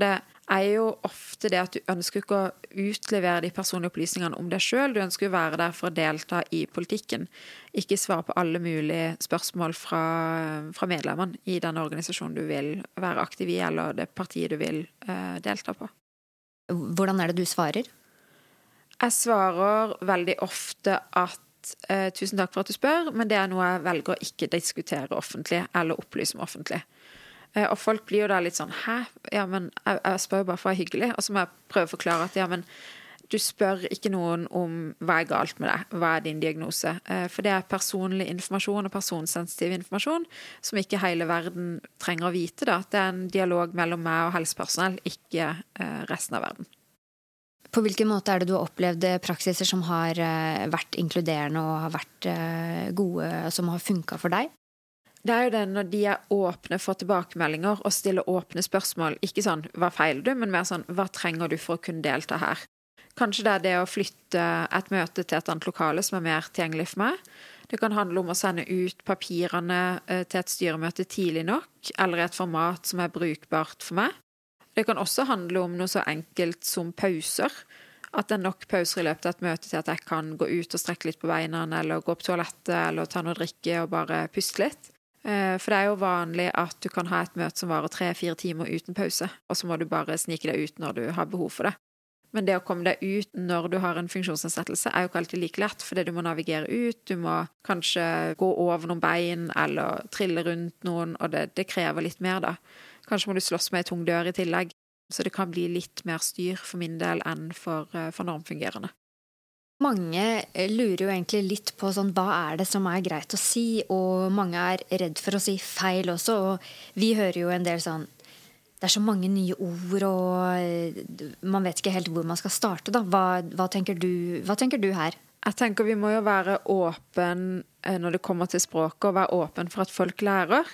Det 0.00 0.14
er 0.50 0.64
jo 0.74 0.88
ofte 1.06 1.48
det 1.52 1.60
at 1.60 1.76
du 1.76 1.92
ønsker 1.92 2.20
ikke 2.20 2.36
å 2.36 2.72
utlevere 2.84 3.44
de 3.44 3.50
personlige 3.54 3.92
opplysningene 3.92 4.38
om 4.40 4.48
deg 4.50 4.62
sjøl. 4.62 4.94
Du 4.94 5.00
ønsker 5.00 5.30
å 5.30 5.34
være 5.34 5.60
der 5.60 5.76
for 5.76 5.88
å 5.88 5.94
delta 5.94 6.42
i 6.54 6.64
politikken, 6.66 7.28
ikke 7.72 7.98
svare 8.00 8.26
på 8.28 8.36
alle 8.40 8.60
mulige 8.62 9.14
spørsmål 9.24 9.76
fra, 9.78 10.02
fra 10.76 10.88
medlemmene 10.90 11.38
i 11.48 11.60
den 11.62 11.78
organisasjonen 11.80 12.36
du 12.36 12.42
vil 12.48 12.72
være 13.00 13.22
aktiv 13.22 13.54
i, 13.54 13.60
eller 13.64 13.96
det 13.96 14.10
partiet 14.18 14.52
du 14.52 14.58
vil 14.60 14.82
uh, 15.08 15.38
delta 15.44 15.76
på. 15.78 15.88
Hvordan 16.72 17.22
er 17.22 17.30
det 17.30 17.44
du 17.44 17.48
svarer? 17.48 17.88
Jeg 18.94 19.14
svarer 19.14 19.96
veldig 20.06 20.36
ofte 20.44 20.98
at 21.18 21.74
uh, 21.90 22.10
tusen 22.14 22.40
takk 22.40 22.52
for 22.52 22.64
at 22.64 22.72
du 22.72 22.76
spør, 22.76 23.14
men 23.14 23.30
det 23.30 23.38
er 23.38 23.50
noe 23.52 23.72
jeg 23.72 23.86
velger 23.86 24.14
å 24.14 24.28
ikke 24.28 24.50
diskutere 24.52 25.16
offentlig 25.16 25.64
eller 25.72 26.02
opplyse 26.02 26.36
om 26.36 26.44
offentlig. 26.44 26.82
Eh, 27.54 27.68
og 27.68 27.78
folk 27.78 28.04
blir 28.08 28.24
jo 28.24 28.32
da 28.32 28.40
litt 28.42 28.58
sånn 28.58 28.74
Hæ? 28.84 28.98
Ja, 29.34 29.46
men 29.50 29.70
jeg, 29.84 30.00
jeg 30.02 30.26
spør 30.26 30.42
jo 30.42 30.50
bare 30.50 30.60
for 30.60 30.70
å 30.70 30.74
være 30.74 30.82
hyggelig. 30.82 31.14
Og 31.14 31.24
så 31.24 31.34
må 31.34 31.44
jeg 31.44 31.72
prøve 31.72 31.90
å 31.90 31.94
forklare 31.94 32.28
at 32.28 32.38
ja, 32.38 32.48
men 32.50 32.66
du 33.32 33.38
spør 33.40 33.86
ikke 33.92 34.12
noen 34.12 34.44
om 34.54 34.76
hva 35.02 35.22
er 35.22 35.28
galt 35.30 35.58
med 35.62 35.70
deg, 35.70 35.96
hva 35.98 36.10
er 36.18 36.24
din 36.26 36.42
diagnose. 36.42 36.96
Eh, 37.10 37.26
for 37.32 37.46
det 37.46 37.54
er 37.54 37.66
personlig 37.70 38.28
informasjon 38.32 38.90
og 38.90 38.94
personsensitiv 38.94 39.74
informasjon 39.78 40.26
som 40.64 40.80
ikke 40.80 41.00
hele 41.02 41.28
verden 41.30 41.78
trenger 42.02 42.28
å 42.28 42.34
vite. 42.34 42.68
da. 42.68 42.80
Det 42.84 43.00
er 43.00 43.12
en 43.12 43.26
dialog 43.32 43.76
mellom 43.76 44.02
meg 44.04 44.28
og 44.28 44.34
helsepersonell, 44.36 44.98
ikke 45.08 45.50
eh, 45.54 46.00
resten 46.10 46.38
av 46.38 46.48
verden. 46.48 46.68
På 47.74 47.82
hvilken 47.82 48.06
måte 48.06 48.30
er 48.30 48.42
det 48.42 48.46
du 48.46 48.54
har 48.54 48.68
opplevd 48.68 49.06
praksiser 49.24 49.66
som 49.66 49.80
har 49.88 50.14
vært 50.70 50.94
inkluderende 50.94 51.58
og 51.58 51.80
har 51.82 51.90
vært 51.96 52.28
gode, 52.94 53.30
som 53.50 53.72
har 53.72 53.82
funka 53.82 54.14
for 54.22 54.30
deg? 54.30 54.52
Det 55.24 55.32
er 55.32 55.46
jo 55.46 55.52
det 55.54 55.64
når 55.72 55.86
de 55.88 56.00
er 56.12 56.24
åpne 56.36 56.76
for 56.82 57.00
tilbakemeldinger 57.00 57.80
og 57.80 57.92
stiller 57.96 58.28
åpne 58.28 58.60
spørsmål. 58.64 59.16
Ikke 59.24 59.44
sånn 59.44 59.64
'hva 59.72 59.90
feiler 59.90 60.22
du?', 60.22 60.34
men 60.34 60.50
mer 60.50 60.64
sånn 60.68 60.84
'hva 60.84 61.08
trenger 61.08 61.48
du 61.48 61.56
for 61.56 61.76
å 61.76 61.82
kunne 61.82 62.02
delta 62.02 62.36
her'? 62.36 62.66
Kanskje 63.16 63.44
det 63.44 63.52
er 63.52 63.58
det 63.58 63.74
å 63.78 63.86
flytte 63.88 64.44
et 64.70 64.90
møte 64.90 65.24
til 65.24 65.38
et 65.38 65.48
annet 65.48 65.66
lokale 65.66 66.02
som 66.02 66.18
er 66.18 66.28
mer 66.28 66.42
tilgjengelig 66.42 66.88
for 66.88 66.98
meg. 66.98 67.14
Det 67.70 67.80
kan 67.80 67.92
handle 67.92 68.20
om 68.20 68.32
å 68.32 68.36
sende 68.36 68.66
ut 68.68 69.04
papirene 69.04 70.00
eh, 70.06 70.24
til 70.24 70.40
et 70.40 70.52
styremøte 70.52 71.06
tidlig 71.08 71.44
nok, 71.46 71.94
eller 71.98 72.18
et 72.18 72.34
format 72.34 72.84
som 72.84 73.00
er 73.00 73.08
brukbart 73.08 73.82
for 73.82 73.94
meg. 73.94 74.12
Det 74.74 74.84
kan 74.84 74.98
også 74.98 75.24
handle 75.30 75.62
om 75.62 75.76
noe 75.78 75.88
så 75.88 76.02
enkelt 76.06 76.64
som 76.64 76.92
pauser. 76.92 77.50
At 78.14 78.28
det 78.28 78.36
er 78.36 78.44
nok 78.44 78.66
pauser 78.70 79.00
i 79.00 79.06
løpet 79.08 79.26
av 79.26 79.34
et 79.34 79.46
møte 79.46 79.68
til 79.68 79.78
at 79.78 79.88
jeg 79.90 80.04
kan 80.06 80.36
gå 80.38 80.46
ut 80.46 80.74
og 80.74 80.82
strekke 80.82 81.08
litt 81.08 81.20
på 81.22 81.30
beina, 81.30 81.64
eller 81.80 82.02
gå 82.02 82.14
på 82.14 82.28
toalettet, 82.28 82.74
eller 82.74 83.10
ta 83.10 83.22
noe 83.22 83.34
drikke 83.38 83.80
og 83.82 83.94
bare 83.94 84.26
puste 84.34 84.62
litt. 84.62 84.93
Eh, 85.24 85.56
for 85.56 85.72
det 85.72 85.78
er 85.78 85.88
jo 85.88 85.96
vanlig 86.02 86.50
at 86.52 86.76
du 86.84 86.90
kan 86.92 87.08
ha 87.08 87.22
et 87.24 87.38
møte 87.38 87.62
som 87.62 87.72
varer 87.72 87.92
tre-fire 87.92 88.36
timer 88.36 88.68
uten 88.68 88.96
pause, 88.96 89.30
og 89.48 89.56
så 89.56 89.68
må 89.70 89.78
du 89.80 89.86
bare 89.88 90.18
snike 90.20 90.50
deg 90.50 90.68
ut 90.68 90.82
når 90.82 90.98
du 90.98 91.04
har 91.16 91.30
behov 91.32 91.52
for 91.56 91.70
det. 91.70 91.76
Men 92.34 92.48
det 92.48 92.56
å 92.58 92.64
komme 92.66 92.82
deg 92.82 92.98
ut 92.98 93.36
når 93.38 93.68
du 93.70 93.76
har 93.78 93.96
en 93.96 94.10
funksjonsnedsettelse, 94.10 94.90
er 94.90 95.04
jo 95.04 95.10
ikke 95.10 95.20
alltid 95.22 95.40
like 95.40 95.62
lett, 95.62 95.84
fordi 95.86 96.02
du 96.04 96.10
må 96.16 96.24
navigere 96.26 96.66
ut, 96.66 96.98
du 97.06 97.14
må 97.22 97.44
kanskje 97.66 98.34
gå 98.40 98.48
over 98.64 98.90
noen 98.90 99.02
bein 99.02 99.46
eller 99.54 100.02
trille 100.12 100.42
rundt 100.42 100.88
noen, 100.88 101.14
og 101.22 101.30
det, 101.30 101.52
det 101.54 101.68
krever 101.70 102.04
litt 102.04 102.18
mer, 102.24 102.42
da. 102.42 102.56
Kanskje 103.06 103.30
må 103.30 103.38
du 103.38 103.44
slåss 103.44 103.70
med 103.70 103.84
ei 103.84 103.88
tung 103.92 104.02
dør 104.08 104.32
i 104.32 104.34
tillegg. 104.34 104.74
Så 105.12 105.22
det 105.22 105.34
kan 105.36 105.50
bli 105.52 105.68
litt 105.68 106.00
mer 106.08 106.22
styr 106.24 106.56
for 106.56 106.80
min 106.80 106.96
del 106.98 107.20
enn 107.28 107.50
for, 107.54 107.86
eh, 107.94 108.10
for 108.10 108.26
normfungerende. 108.26 108.88
Mange 109.82 110.24
eh, 110.54 110.70
lurer 110.70 111.02
jo 111.02 111.10
egentlig 111.10 111.40
litt 111.48 111.72
på 111.80 111.90
sånn, 111.94 112.12
hva 112.14 112.28
er 112.52 112.60
det 112.60 112.66
som 112.70 112.86
er 112.86 113.02
greit 113.02 113.34
å 113.34 113.40
si, 113.40 113.82
og 113.90 114.30
mange 114.34 114.60
er 114.60 114.84
redd 115.02 115.18
for 115.18 115.34
å 115.34 115.42
si 115.42 115.56
feil 115.58 116.12
også. 116.12 116.36
Og 116.50 117.00
vi 117.00 117.14
hører 117.18 117.40
jo 117.40 117.50
en 117.54 117.66
del 117.66 117.82
sånn 117.82 118.06
Det 118.78 118.90
er 118.90 118.92
så 118.92 119.00
mange 119.00 119.30
nye 119.32 119.54
ord, 119.56 120.02
og 120.04 120.60
eh, 120.60 121.28
man 121.42 121.64
vet 121.64 121.80
ikke 121.80 121.94
helt 121.94 122.10
hvor 122.12 122.26
man 122.28 122.38
skal 122.38 122.52
starte. 122.52 122.92
Da. 122.94 123.00
Hva, 123.02 123.40
hva, 123.56 123.66
tenker, 123.72 123.98
du, 123.98 124.42
hva 124.44 124.58
tenker 124.60 124.78
du 124.78 124.92
her? 124.92 125.16
Jeg 125.44 125.58
tenker 125.58 125.88
vi 125.88 125.96
må 125.98 126.12
jo 126.12 126.22
være 126.24 126.58
åpen 126.72 127.64
når 127.84 128.14
det 128.14 128.22
kommer 128.24 128.48
til 128.48 128.62
språket, 128.62 129.10
og 129.10 129.16
være 129.18 129.38
åpen 129.42 129.72
for 129.72 129.84
at 129.84 129.92
folk 129.92 130.22
lærer. 130.24 130.68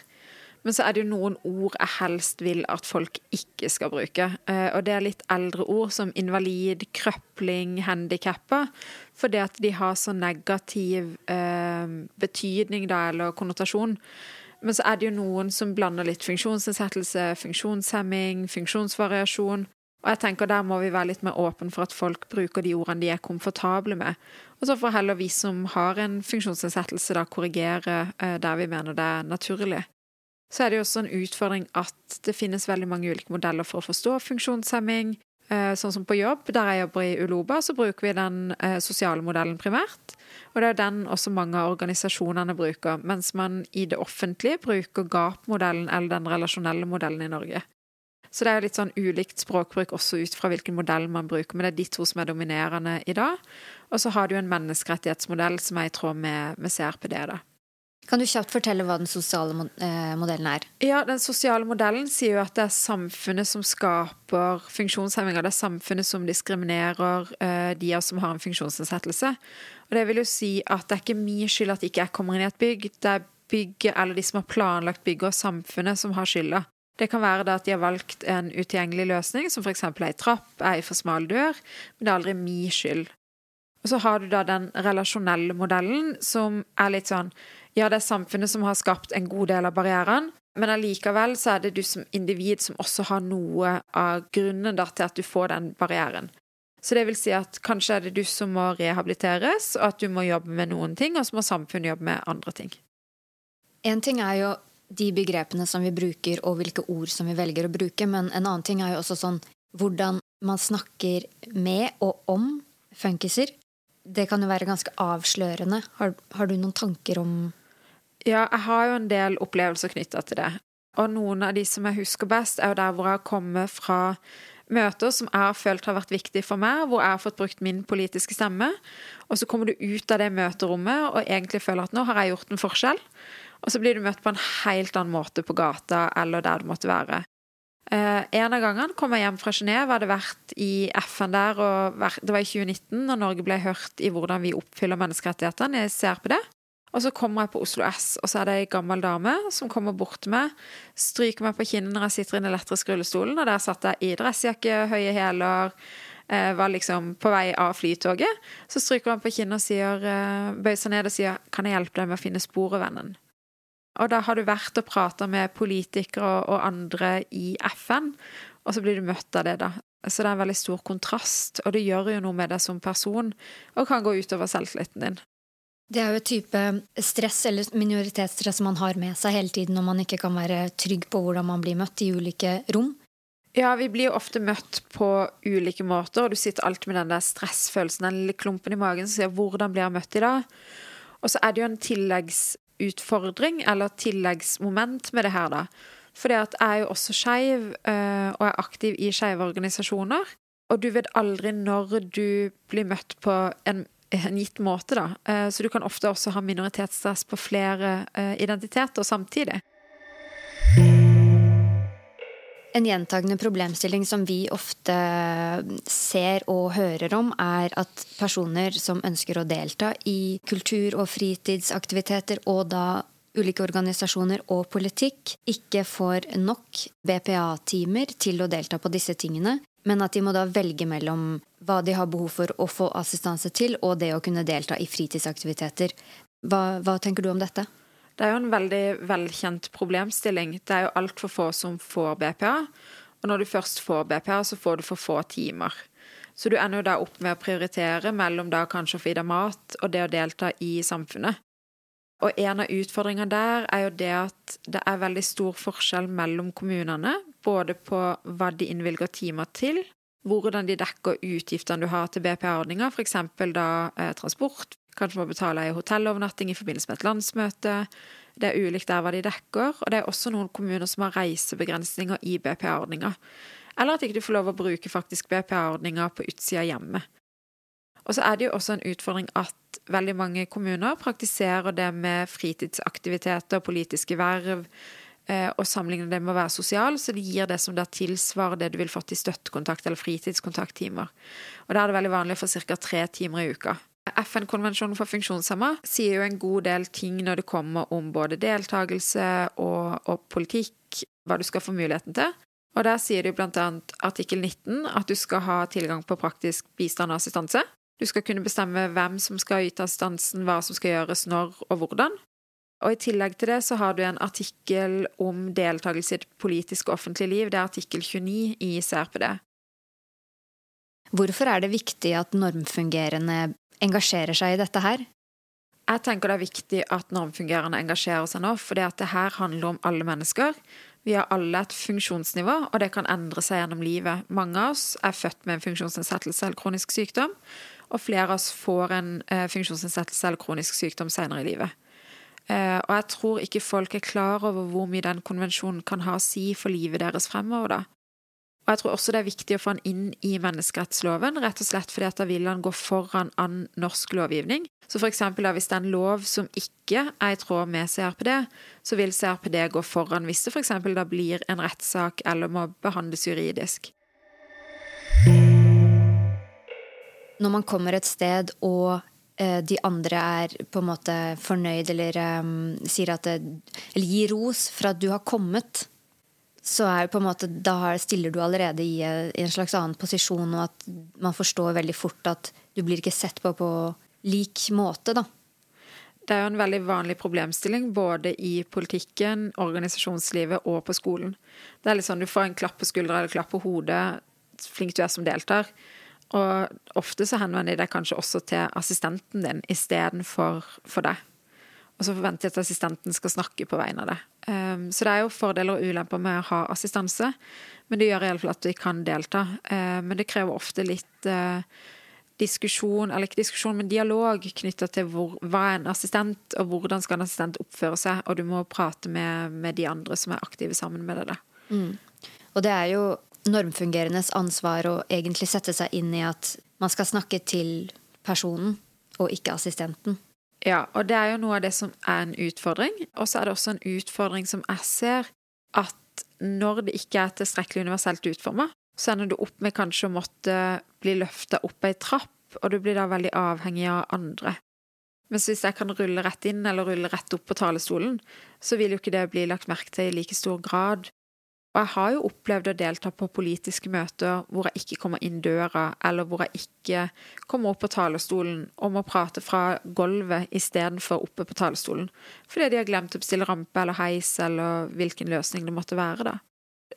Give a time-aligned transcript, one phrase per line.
[0.62, 4.26] Men så er det jo noen ord jeg helst vil at folk ikke skal bruke.
[4.50, 8.66] Eh, og det er litt eldre ord som invalid, krøpling, handikappa.
[9.16, 13.96] Fordi at de har så negativ eh, betydning da, eller konnotasjon.
[14.60, 19.64] Men så er det jo noen som blander litt funksjonsnedsettelse, funksjonshemming, funksjonsvariasjon.
[20.00, 22.74] Og jeg tenker Der må vi være litt mer åpne for at folk bruker de
[22.76, 24.20] ordene de er komfortable med.
[24.60, 28.96] Og så får heller vi som har en funksjonsnedsettelse, da korrigere eh, der vi mener
[28.96, 29.84] det er naturlig.
[30.50, 33.80] Så er det jo også en utfordring at det finnes veldig mange ulike modeller for
[33.80, 35.14] å forstå funksjonshemming.
[35.50, 38.78] Eh, sånn som på jobb, der jeg jobber i Uloba, så bruker vi den eh,
[38.82, 40.14] sosiale modellen primært.
[40.54, 45.06] Og det er den også mange av organisasjonene bruker, mens man i det offentlige bruker
[45.10, 47.62] GAP-modellen eller den relasjonelle modellen i Norge.
[48.30, 51.66] Så det er litt sånn ulikt språkbruk også ut fra hvilken modell man bruker, men
[51.66, 53.42] det er de to som er dominerende i dag.
[53.90, 57.40] Og så har du en menneskerettighetsmodell som er i tråd med, med CRPD, da.
[58.08, 60.64] Kan du kjapt fortelle hva den sosiale eh, modellen er?
[60.82, 65.44] Ja, Den sosiale modellen sier jo at det er samfunnet som skaper funksjonshemminger.
[65.44, 69.34] Det er samfunnet som diskriminerer uh, de av oss som har en funksjonsnedsettelse.
[69.90, 72.34] Og Det vil jo si at det er ikke min skyld at ikke jeg kommer
[72.34, 72.90] inn i et bygg.
[72.98, 76.64] Det er bygget eller de som har planlagt bygget og samfunnet som har skylda.
[77.00, 79.86] Det kan være at de har valgt en utilgjengelig løsning, som f.eks.
[79.88, 81.56] ei trapp, ei for smal dør,
[81.96, 83.08] men det er aldri min skyld.
[83.80, 87.30] Og så har du da den relasjonelle modellen, som er litt sånn
[87.78, 91.52] ja, det er samfunnet som har skapt en god del av barrieren, Men allikevel så
[91.54, 95.22] er det du som individ som også har noe av grunnen da, til at du
[95.22, 96.26] får den barrieren.
[96.82, 100.08] Så det vil si at kanskje er det du som må rehabiliteres, og at du
[100.10, 102.72] må jobbe med noen ting, og så må samfunnet jobbe med andre ting.
[103.86, 104.50] En ting er jo
[104.90, 108.42] de begrepene som vi bruker, og hvilke ord som vi velger å bruke, men en
[108.42, 109.38] annen ting er jo også sånn
[109.78, 112.56] hvordan man snakker med og om
[112.96, 113.52] funkiser.
[114.02, 115.82] Det kan jo være ganske avslørende.
[116.00, 117.52] Har, har du noen tanker om
[118.28, 120.50] Ja, jeg har jo en del opplevelser knytta til det.
[120.98, 123.72] Og noen av de som jeg husker best, er jo der hvor jeg har kommet
[123.72, 124.00] fra
[124.70, 127.62] møter som jeg har følt har vært viktige for meg, hvor jeg har fått brukt
[127.64, 128.70] min politiske stemme.
[129.28, 132.34] Og så kommer du ut av det møterommet og egentlig føler at nå har jeg
[132.34, 133.02] gjort en forskjell.
[133.60, 136.70] Og så blir du møtt på en helt annen måte på gata eller der du
[136.70, 137.24] måtte være.
[137.90, 140.72] Eh, en av gangene kom jeg hjem fra Genéve, hadde vært i
[141.02, 145.00] FN der, og det var i 2019, når Norge ble hørt i hvordan vi oppfyller
[145.00, 145.88] menneskerettighetene.
[146.22, 146.40] På det.
[146.90, 149.70] Og så kommer jeg på Oslo S, og så er det ei gammel dame som
[149.70, 150.54] kommer bort til meg,
[150.98, 154.00] stryker meg på kinnet når jeg sitter i den elektriske rullestolen, og der satt jeg
[154.08, 155.76] i dressjakke, høye hæler,
[156.26, 158.42] eh, var liksom på vei av flytoget.
[158.66, 161.78] Så stryker han på kinnet og sier, eh, bøyer seg ned og sier 'Kan jeg
[161.78, 163.16] hjelpe deg med å finne sporet, vennen?'
[163.98, 168.14] Og da har du vært og prata med politikere og andre i FN,
[168.66, 169.72] og så blir du møtt av det, da.
[170.06, 172.80] Så det er en veldig stor kontrast, og det gjør jo noe med deg som
[172.80, 173.34] person,
[173.76, 175.18] og kan gå utover selvtilliten din.
[175.90, 176.60] Det er jo et type
[177.02, 181.08] stress eller minoritetsstress man har med seg hele tiden når man ikke kan være trygg
[181.10, 182.92] på hvordan man blir møtt i ulike rom.
[183.58, 185.08] Ja, vi blir jo ofte møtt på
[185.42, 189.08] ulike måter, og du sitter alltid med den der stressfølelsen, den lille klumpen i magen
[189.08, 190.44] som sier 'hvordan blir jeg møtt i dag?'
[191.22, 195.66] Og så er det jo en tilleggsutfordring, eller tilleggsmoment med det her, da.
[196.14, 200.24] Fordi at jeg er jo også skeiv, øh, og er aktiv i skeive organisasjoner.
[200.70, 205.10] Og du vet aldri når du blir møtt på en en gitt måte, da.
[205.24, 209.60] Eh, så du kan ofte også ha minoritetsstress på flere eh, identiteter samtidig.
[212.74, 214.94] En gjentagende problemstilling som vi ofte
[215.90, 222.44] ser og hører om, er at personer som ønsker å delta i kultur- og fritidsaktiviteter,
[222.46, 223.02] og da
[223.38, 229.58] ulike organisasjoner og politikk, ikke får nok BPA-timer til å delta på disse tingene,
[229.88, 233.52] men at de må da velge mellom hva de har behov for å få assistanse
[233.54, 235.94] til, og det å kunne delta i fritidsaktiviteter.
[236.46, 237.66] Hva, hva tenker du om dette?
[238.16, 240.58] Det er jo en veldig velkjent problemstilling.
[240.64, 242.56] Det er jo altfor få som får BPA.
[243.20, 245.72] Og når du først får BPA, så får du for få timer.
[246.36, 249.16] Så du ender jo da opp med å prioritere mellom da kanskje å få i
[249.16, 251.40] deg mat og det å delta i samfunnet.
[252.20, 256.50] Og en av utfordringene der er jo det at det er veldig stor forskjell mellom
[256.56, 259.80] kommunene, både på hva de innvilger timer til,
[260.28, 263.16] hvordan de dekker utgiftene du har til BPA-ordninga, f.eks.
[263.56, 267.76] da eh, transport, kanskje må betale ei hotellovernatting i forbindelse med et landsmøte.
[268.40, 271.16] Det er ulikt der hva de dekker, og det er også noen kommuner som har
[271.16, 273.14] reisebegrensninger i BPA-ordninga.
[273.80, 277.19] Eller at ikke du får lov å bruke faktisk BPA-ordninga på utsida av hjemmet.
[278.06, 282.30] Og så er det jo også en utfordring at veldig mange kommuner praktiserer det med
[282.30, 284.64] fritidsaktiviteter, politiske verv,
[285.28, 288.60] eh, og sammenligner det med å være sosial, så det gir det som da tilsvarer
[288.60, 291.12] det du vil fått i støttekontakt eller fritidskontakttimer.
[291.68, 292.76] Og da er det veldig vanlig for ca.
[292.76, 293.76] tre timer i uka.
[294.10, 299.26] FN-konvensjonen for funksjonshemma sier jo en god del ting når det kommer om både deltakelse
[299.62, 302.32] og, og politikk, hva du skal få muligheten til.
[302.78, 306.66] Og der sier det jo annet artikkel 19 at du skal ha tilgang på praktisk
[306.78, 307.62] bistand og assistanse.
[308.00, 311.82] Du skal kunne bestemme hvem som skal yte assistansen, hva som skal gjøres, når og
[311.82, 312.16] hvordan.
[312.80, 316.88] Og I tillegg til det så har du en artikkel om deltakelse i et politisk
[316.88, 317.52] og offentlig liv.
[317.52, 319.26] Det er artikkel 29 i CRPD.
[321.12, 323.50] Hvorfor er det viktig at normfungerende
[323.84, 325.04] engasjerer seg i dette her?
[325.90, 329.80] Jeg tenker det er viktig at normfungerende engasjerer seg nå, for det her handler om
[329.84, 330.54] alle mennesker.
[331.04, 334.24] Vi har alle et funksjonsnivå, og det kan endre seg gjennom livet.
[334.28, 337.34] Mange av oss er født med en funksjonsnedsettelse eller kronisk sykdom,
[337.90, 341.76] og flere av oss får en eh, funksjonsnedsettelse eller kronisk sykdom senere i livet.
[342.50, 346.16] Eh, og jeg tror ikke folk er klar over hvor mye den konvensjonen kan ha
[346.16, 347.82] å si for livet deres fremover, da.
[348.66, 351.66] Og jeg tror også det er viktig å få den inn i menneskerettsloven, rett og
[351.66, 354.68] slett fordi at da vil han gå foran annen norsk lovgivning.
[354.86, 357.90] Så for eksempel da, hvis det er en lov som ikke er i tråd med
[357.90, 358.30] CRPD,
[358.86, 360.74] så vil CRPD gå foran hvis det f.eks.
[360.86, 363.90] da blir en rettssak eller må behandles juridisk.
[367.40, 369.00] Når man kommer et sted og
[369.40, 372.52] eh, de andre er på en måte fornøyd eller um,
[372.84, 373.38] sier at det,
[373.94, 375.86] eller gir ros for at du har kommet,
[376.60, 380.52] så er på en måte, da stiller du allerede i, i en slags annen posisjon,
[380.54, 380.88] og at
[381.24, 383.70] man forstår veldig fort at du blir ikke sett på på
[384.28, 385.24] lik måte, da.
[386.20, 391.32] Det er jo en veldig vanlig problemstilling både i politikken, organisasjonslivet og på skolen.
[391.82, 394.20] Det er litt sånn du får en klapp på skuldra eller klapp på hodet,
[394.60, 395.72] flink du er som deltar.
[396.38, 401.18] Og ofte så henvender de deg kanskje også til assistenten din istedenfor for deg.
[402.00, 404.20] Og så forventer jeg at assistenten skal snakke på vegne av deg.
[404.48, 407.28] Um, så det er jo fordeler og ulemper med å ha assistanse,
[407.92, 409.42] men det gjør iallfall at vi kan delta.
[409.68, 411.60] Uh, men det krever ofte litt uh,
[412.40, 417.04] diskusjon, eller ikke diskusjon, men dialog knytta til hvor, hva er en assistent, og hvordan
[417.04, 420.46] skal en assistent oppføre seg, og du må prate med, med de andre som er
[420.46, 421.36] aktive sammen med deg.
[421.68, 421.98] Mm.
[422.54, 423.04] Og det er jo
[423.48, 427.90] normfungerendes ansvar å egentlig sette seg inn i at man skal snakke til
[428.26, 428.78] personen,
[429.20, 430.18] og ikke assistenten.
[430.64, 432.94] Ja, og det er jo noe av det som er en utfordring.
[433.16, 435.30] Og så er det også en utfordring som jeg ser,
[435.76, 440.14] at når det ikke er tilstrekkelig universelt utforma, så ender du opp med kanskje å
[440.14, 440.56] måtte
[441.00, 444.56] bli løfta opp ei trapp, og du blir da veldig avhengig av andre.
[445.30, 448.18] Mens hvis jeg kan rulle rett inn eller rulle rett opp på talerstolen,
[448.60, 451.12] så vil jo ikke det bli lagt merke til i like stor grad.
[451.70, 455.38] Og jeg har jo opplevd å delta på politiske møter hvor jeg ikke kommer inn
[455.44, 457.04] døra, eller hvor jeg ikke
[457.50, 462.08] kommer opp på talerstolen og må prate fra gulvet istedenfor oppe på talerstolen,
[462.50, 466.26] fordi de har glemt å bestille rampe eller heis eller hvilken løsning det måtte være,
[466.32, 466.34] da.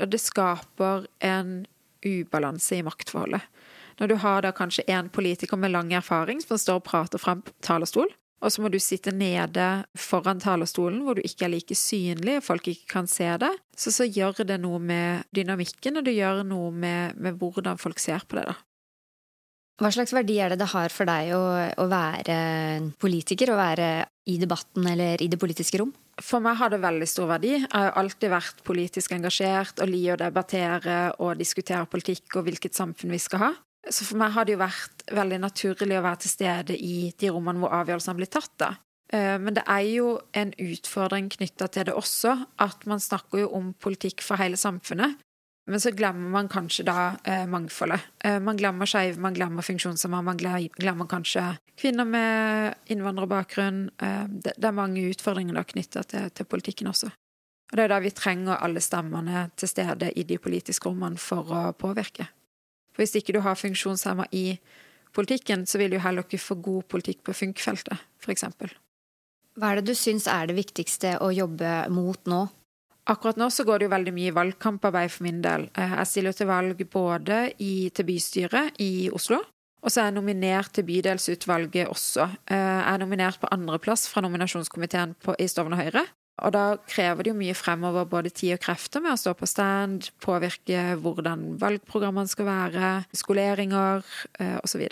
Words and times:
Og 0.02 0.10
det 0.10 0.24
skaper 0.24 1.06
en 1.22 1.54
ubalanse 2.04 2.80
i 2.80 2.86
maktforholdet. 2.86 3.46
Når 4.02 4.10
du 4.10 4.16
har 4.24 4.42
da 4.42 4.50
kanskje 4.58 4.88
en 4.90 5.12
politiker 5.14 5.60
med 5.60 5.76
lang 5.76 5.94
erfaring 5.94 6.42
som 6.42 6.58
står 6.58 6.82
og 6.82 6.88
prater 6.88 7.22
fra 7.22 7.38
en 7.38 7.46
talerstol, 7.62 8.10
og 8.44 8.52
så 8.52 8.64
må 8.64 8.72
du 8.72 8.80
sitte 8.82 9.14
nede 9.16 9.68
foran 9.96 10.42
talerstolen 10.44 11.04
hvor 11.06 11.16
du 11.16 11.24
ikke 11.24 11.48
er 11.48 11.54
like 11.54 11.78
synlig 11.78 12.40
og 12.40 12.48
folk 12.50 12.68
ikke 12.74 12.90
kan 12.98 13.08
se 13.08 13.30
deg, 13.40 13.62
så, 13.76 13.94
så 13.94 14.08
gjør 14.08 14.44
det 14.50 14.60
noe 14.64 14.82
med 14.84 15.30
dynamikken, 15.36 16.00
og 16.00 16.08
det 16.08 16.18
gjør 16.18 16.44
noe 16.48 16.72
med, 16.76 17.16
med 17.16 17.40
hvordan 17.40 17.80
folk 17.80 18.04
ser 18.04 18.26
på 18.28 18.42
det, 18.42 18.50
da. 18.52 18.60
Hva 19.82 19.90
slags 19.90 20.14
verdi 20.14 20.36
er 20.38 20.54
det 20.54 20.60
det 20.62 20.70
har 20.70 20.94
for 20.94 21.10
deg 21.10 21.32
å, 21.34 21.42
å 21.82 21.86
være 21.90 22.36
politiker, 23.02 23.50
å 23.52 23.58
være 23.58 23.88
i 24.30 24.38
debatten 24.40 24.86
eller 24.92 25.22
i 25.24 25.28
det 25.32 25.40
politiske 25.42 25.80
rom? 25.82 25.90
For 26.22 26.44
meg 26.46 26.60
har 26.60 26.70
det 26.70 26.84
veldig 26.84 27.08
stor 27.10 27.32
verdi. 27.32 27.56
Jeg 27.56 27.72
har 27.74 27.96
alltid 27.98 28.30
vært 28.30 28.62
politisk 28.68 29.16
engasjert 29.16 29.82
og 29.82 29.90
liker 29.90 30.14
å 30.14 30.22
debattere 30.22 30.98
og 31.26 31.40
diskutere 31.42 31.90
politikk 31.90 32.38
og 32.38 32.46
hvilket 32.46 32.78
samfunn 32.78 33.16
vi 33.16 33.22
skal 33.24 33.48
ha. 33.48 33.52
Så 33.94 34.08
for 34.08 34.18
meg 34.22 34.34
har 34.34 34.48
det 34.48 34.56
jo 34.56 34.64
vært 34.64 35.04
veldig 35.14 35.40
naturlig 35.44 36.00
å 36.00 36.06
være 36.06 36.24
til 36.24 36.34
stede 36.34 36.78
i 36.78 37.12
de 37.20 37.30
rommene 37.34 37.62
hvor 37.62 37.76
avgjørelsene 37.82 38.18
blir 38.18 38.32
tatt. 38.34 38.54
da. 38.58 38.72
Eh, 39.14 39.38
men 39.42 39.54
det 39.54 39.66
er 39.70 39.86
jo 39.92 40.16
en 40.34 40.56
utfordring 40.58 41.30
knytta 41.36 41.70
til 41.70 41.90
det 41.90 41.94
også, 41.98 42.34
at 42.66 42.88
man 42.90 43.04
snakker 43.04 43.44
jo 43.44 43.52
om 43.54 43.74
politikk 43.78 44.26
for 44.26 44.42
hele 44.42 44.58
samfunnet. 44.58 45.22
Men 45.66 45.80
så 45.80 45.94
glemmer 45.96 46.28
man 46.30 46.50
kanskje 46.52 46.84
da 46.90 47.14
eh, 47.24 47.46
mangfoldet. 47.48 48.04
Eh, 48.20 48.40
man 48.44 48.58
glemmer 48.60 48.90
skeive, 48.90 49.22
man 49.24 49.36
glemmer 49.36 49.64
funksjonshemmede, 49.64 50.26
man 50.28 50.42
glemmer 50.76 51.08
kanskje 51.08 51.46
kvinner 51.80 52.08
med 52.08 52.92
innvandrerbakgrunn. 52.92 53.86
Eh, 53.96 54.26
det, 54.28 54.58
det, 54.58 54.68
er 54.68 54.76
mange 54.76 55.06
utfordringer 55.08 55.56
da 55.56 55.64
knytta 55.64 56.04
til, 56.04 56.28
til, 56.36 56.50
politikken 56.52 56.92
også. 56.92 57.14
Og 57.72 57.80
det 57.80 57.86
er 57.86 57.94
da 57.94 58.02
vi 58.04 58.12
trenger 58.12 58.60
alle 58.60 58.84
stemmene 58.84 59.48
til 59.56 59.72
stede 59.72 60.12
i 60.12 60.28
de 60.28 60.38
politiske 60.38 60.90
rommene 60.90 61.22
for 61.22 61.48
å 61.48 61.64
påvirke. 61.80 62.28
For 62.94 63.04
hvis 63.04 63.18
ikke 63.20 63.36
du 63.36 63.42
har 63.46 63.60
funksjonshemma 63.60 64.30
i 64.32 64.46
politikken, 65.14 65.68
så 65.70 65.82
vil 65.82 65.94
du 65.94 66.00
heller 66.02 66.26
ikke 66.26 66.42
få 66.42 66.58
god 66.62 66.88
politikk 66.94 67.24
på 67.28 67.36
funkfeltet, 67.38 68.02
f.eks. 68.22 68.46
Hva 69.54 69.70
er 69.70 69.80
det 69.80 69.92
du 69.92 69.98
syns 69.98 70.26
er 70.30 70.50
det 70.50 70.58
viktigste 70.58 71.18
å 71.22 71.30
jobbe 71.34 71.74
mot 71.94 72.30
nå? 72.30 72.46
Akkurat 73.12 73.38
nå 73.38 73.50
så 73.52 73.66
går 73.68 73.82
det 73.82 73.88
jo 73.90 73.94
veldig 73.94 74.14
mye 74.16 74.34
valgkamparbeid 74.34 75.12
for 75.12 75.26
min 75.26 75.42
del. 75.44 75.68
Eh, 75.76 75.98
jeg 76.00 76.10
stiller 76.10 76.38
til 76.38 76.48
valg 76.50 76.80
både 76.94 77.40
i, 77.60 77.90
til 77.94 78.08
bystyret 78.08 78.80
i 78.82 79.10
Oslo, 79.14 79.42
og 79.84 79.92
så 79.92 80.00
er 80.00 80.08
jeg 80.08 80.16
nominert 80.16 80.72
til 80.74 80.88
bydelsutvalget 80.88 81.92
også. 81.92 82.30
Eh, 82.48 82.58
jeg 82.58 82.94
er 82.94 83.02
nominert 83.04 83.42
på 83.42 83.52
andreplass 83.52 84.08
fra 84.10 84.24
nominasjonskomiteen 84.24 85.18
på, 85.20 85.36
i 85.36 85.50
Stovner 85.52 85.84
Høyre. 85.84 86.06
Og 86.42 86.54
da 86.56 86.64
krever 86.90 87.26
det 87.26 87.30
jo 87.30 87.38
mye 87.38 87.56
fremover 87.58 88.08
både 88.10 88.32
tid 88.34 88.56
og 88.56 88.64
krefter 88.64 89.04
med 89.04 89.14
å 89.14 89.20
stå 89.22 89.36
på 89.38 89.50
stand, 89.50 90.10
påvirke 90.24 90.96
hvordan 91.04 91.52
valgprogrammene 91.62 92.32
skal 92.32 92.48
være, 92.50 92.94
skoleringer 93.14 94.02
eh, 94.42 94.58
osv. 94.64 94.88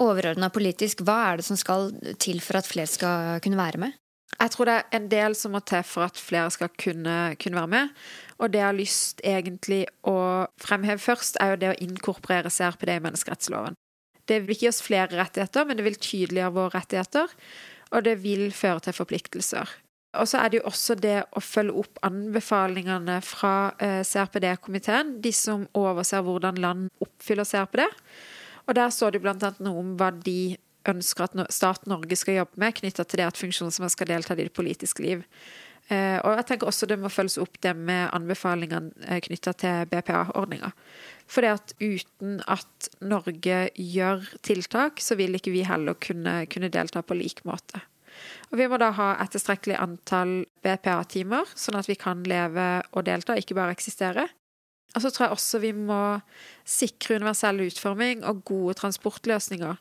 Overordna 0.00 0.48
politisk, 0.50 1.04
hva 1.04 1.18
er 1.28 1.38
det 1.38 1.46
som 1.46 1.60
skal 1.60 1.92
til 2.22 2.40
for 2.42 2.58
at 2.58 2.70
flere 2.70 2.90
skal 2.90 3.44
kunne 3.44 3.60
være 3.60 3.82
med? 3.84 4.00
Jeg 4.34 4.50
tror 4.50 4.66
det 4.66 4.74
er 4.74 4.96
en 4.96 5.06
del 5.12 5.36
som 5.38 5.52
må 5.54 5.60
til 5.62 5.84
for 5.86 6.08
at 6.08 6.18
flere 6.18 6.50
skal 6.50 6.72
kunne, 6.80 7.36
kunne 7.38 7.60
være 7.60 7.70
med. 7.70 7.92
Og 8.40 8.50
det 8.50 8.60
jeg 8.60 8.66
har 8.66 8.78
lyst 8.78 9.22
egentlig 9.22 9.84
å 10.10 10.16
fremheve 10.60 10.98
først, 10.98 11.38
er 11.40 11.52
jo 11.52 11.60
det 11.60 11.70
å 11.70 11.78
inkorporere 11.84 12.50
CRPD 12.50 12.96
i 12.96 13.04
menneskerettsloven. 13.04 13.78
Det 14.24 14.40
vil 14.40 14.56
ikke 14.56 14.66
gi 14.66 14.72
oss 14.72 14.82
flere 14.82 15.20
rettigheter, 15.20 15.68
men 15.68 15.78
det 15.78 15.86
vil 15.86 16.00
tydeliggjøre 16.00 16.56
våre 16.56 16.74
rettigheter. 16.78 17.38
Og 17.94 18.06
det 18.08 18.16
vil 18.24 18.48
føre 18.56 18.88
til 18.88 18.96
forpliktelser. 18.96 19.70
Og 20.20 20.28
så 20.30 20.40
er 20.40 20.50
det 20.50 20.60
jo 20.60 20.68
også 20.70 20.96
det 20.98 21.16
å 21.34 21.42
følge 21.42 21.74
opp 21.84 22.00
anbefalingene 22.06 23.18
fra 23.24 23.72
eh, 23.82 24.02
CRPD-komiteen, 24.06 25.18
de 25.24 25.32
som 25.34 25.66
overser 25.78 26.24
hvordan 26.26 26.60
land 26.62 26.88
oppfyller 27.04 27.48
CRPD. 27.48 27.84
Og 28.68 28.76
der 28.78 28.92
står 28.94 29.14
det 29.14 29.24
annet 29.28 29.60
noe 29.64 29.82
om 29.82 29.92
hva 30.00 30.10
de 30.14 30.56
ønsker 30.88 31.26
at 31.26 31.52
staten 31.52 31.92
Norge 31.92 32.16
skal 32.18 32.42
jobbe 32.42 32.60
med, 32.60 32.76
knytta 32.76 33.06
til 33.08 33.20
det 33.20 33.28
at 33.28 33.40
funksjonshemmede 33.40 33.94
skal 33.94 34.10
delta 34.10 34.36
i 34.36 34.44
det 34.44 34.56
politiske 34.56 35.04
liv. 35.04 35.24
Eh, 35.92 36.16
og 36.24 36.38
jeg 36.38 36.46
tenker 36.48 36.68
også 36.70 36.88
det 36.88 36.96
må 37.00 37.10
følges 37.12 37.36
opp 37.42 37.58
det 37.64 37.74
med 37.76 38.08
anbefalingene 38.16 39.04
eh, 39.04 39.20
knytta 39.24 39.52
til 39.60 39.88
BPA-ordninga. 39.90 40.70
For 41.28 41.44
det 41.44 41.52
at 41.58 41.74
uten 41.80 42.38
at 42.48 42.88
Norge 43.04 43.58
gjør 43.74 44.24
tiltak, 44.44 45.02
så 45.04 45.16
vil 45.20 45.36
ikke 45.36 45.52
vi 45.52 45.64
heller 45.68 45.96
kunne, 46.00 46.44
kunne 46.52 46.72
delta 46.72 47.04
på 47.04 47.16
lik 47.18 47.44
måte. 47.48 47.82
Og 48.52 48.58
vi 48.60 48.68
må 48.70 48.78
da 48.80 48.92
ha 48.96 49.10
et 49.22 49.32
tilstrekkelig 49.34 49.76
antall 49.82 50.36
BPA-timer, 50.64 51.52
sånn 51.58 51.78
at 51.80 51.90
vi 51.90 51.98
kan 51.98 52.24
leve 52.28 52.68
og 52.92 53.06
delta, 53.08 53.36
ikke 53.38 53.56
bare 53.58 53.74
eksistere. 53.76 54.28
Og 54.94 55.02
så 55.02 55.10
tror 55.10 55.26
jeg 55.26 55.36
også 55.36 55.62
vi 55.62 55.72
må 55.74 56.02
sikre 56.68 57.18
universell 57.18 57.64
utforming 57.66 58.22
og 58.28 58.44
gode 58.46 58.76
transportløsninger. 58.78 59.80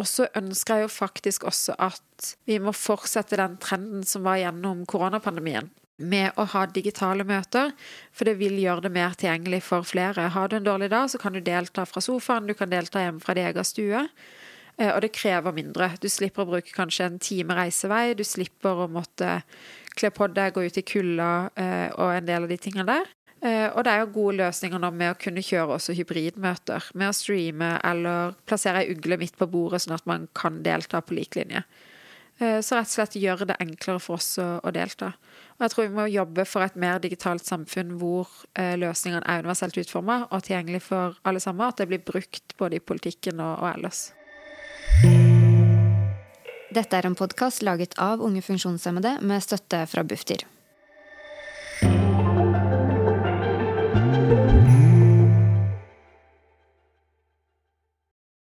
Og 0.00 0.08
så 0.08 0.30
ønsker 0.38 0.78
jeg 0.78 0.86
jo 0.86 0.94
faktisk 0.94 1.44
også 1.48 1.76
at 1.82 2.30
vi 2.48 2.56
må 2.62 2.72
fortsette 2.76 3.36
den 3.40 3.58
trenden 3.60 4.06
som 4.08 4.24
var 4.24 4.40
gjennom 4.40 4.86
koronapandemien. 4.88 5.68
Med 6.00 6.32
å 6.40 6.46
ha 6.54 6.62
digitale 6.64 7.26
møter, 7.28 7.74
for 8.16 8.24
det 8.24 8.38
vil 8.40 8.56
gjøre 8.62 8.86
det 8.86 8.94
mer 8.94 9.12
tilgjengelig 9.20 9.60
for 9.66 9.84
flere. 9.84 10.30
Har 10.32 10.48
du 10.48 10.56
en 10.56 10.64
dårlig 10.64 10.88
dag, 10.94 11.10
så 11.12 11.20
kan 11.20 11.36
du 11.36 11.42
delta 11.44 11.84
fra 11.84 12.00
sofaen, 12.00 12.48
du 12.48 12.56
kan 12.56 12.72
delta 12.72 13.02
hjemme 13.04 13.20
fra 13.20 13.36
din 13.36 13.50
egen 13.50 13.68
stue. 13.68 14.06
Eh, 14.80 14.90
og 14.94 15.02
det 15.04 15.12
krever 15.14 15.54
mindre. 15.54 15.92
Du 16.00 16.08
slipper 16.10 16.46
å 16.46 16.54
bruke 16.54 16.74
kanskje 16.74 17.08
en 17.10 17.20
time 17.22 17.56
reisevei. 17.58 18.14
Du 18.16 18.24
slipper 18.24 18.86
å 18.86 18.90
måtte 18.90 19.40
kle 19.98 20.12
på 20.14 20.30
deg, 20.32 20.54
gå 20.56 20.64
ut 20.64 20.80
i 20.80 20.86
kulda 20.86 21.30
eh, 21.58 21.88
og 21.98 22.14
en 22.14 22.28
del 22.28 22.46
av 22.46 22.52
de 22.52 22.60
tingene 22.60 22.88
der. 22.88 23.10
Eh, 23.40 23.68
og 23.72 23.84
det 23.84 23.92
er 23.92 24.02
jo 24.02 24.12
gode 24.14 24.38
løsninger 24.40 24.80
nå 24.80 24.90
med 24.94 25.14
å 25.14 25.20
kunne 25.20 25.44
kjøre 25.44 25.76
også 25.76 25.96
hybridmøter. 25.98 26.90
Med 26.94 27.12
å 27.12 27.16
streame 27.16 27.74
eller 27.84 28.34
plassere 28.48 28.84
ei 28.84 28.94
ugle 28.94 29.20
midt 29.20 29.36
på 29.40 29.48
bordet, 29.50 29.84
sånn 29.84 29.98
at 29.98 30.08
man 30.08 30.28
kan 30.36 30.62
delta 30.64 31.02
på 31.04 31.16
lik 31.18 31.40
linje. 31.40 31.64
Så 32.40 32.72
rett 32.72 32.88
og 32.88 32.94
slett 32.94 33.18
gjøre 33.20 33.50
det 33.50 33.58
enklere 33.60 34.00
for 34.00 34.16
oss 34.16 34.38
å, 34.40 34.70
delta. 34.72 35.10
Og 35.58 35.64
jeg 35.66 35.72
tror 35.74 35.84
vi 35.84 35.96
må 35.98 36.06
jobbe 36.08 36.46
for 36.48 36.64
et 36.64 36.78
mer 36.80 36.96
digitalt 37.04 37.44
samfunn 37.44 37.90
hvor 38.00 38.30
løsningene 38.56 39.28
er 39.28 39.44
universelt 39.44 39.76
utforma 39.82 40.22
og 40.22 40.46
tilgjengelig 40.46 40.80
for 40.86 41.18
alle 41.28 41.42
sammen. 41.44 41.66
At 41.68 41.82
det 41.82 41.90
blir 41.90 42.00
brukt 42.00 42.56
både 42.56 42.80
i 42.80 42.80
politikken 42.80 43.44
og, 43.44 43.58
og 43.60 43.68
ellers. 43.74 44.06
Dette 46.70 46.96
er 46.96 47.06
en 47.08 47.18
podkast 47.18 47.64
laget 47.66 47.96
av 47.98 48.22
unge 48.22 48.42
funksjonshemmede 48.46 49.16
med 49.26 49.42
støtte 49.42 49.82
fra 49.90 50.04
Bufdir. 50.06 50.46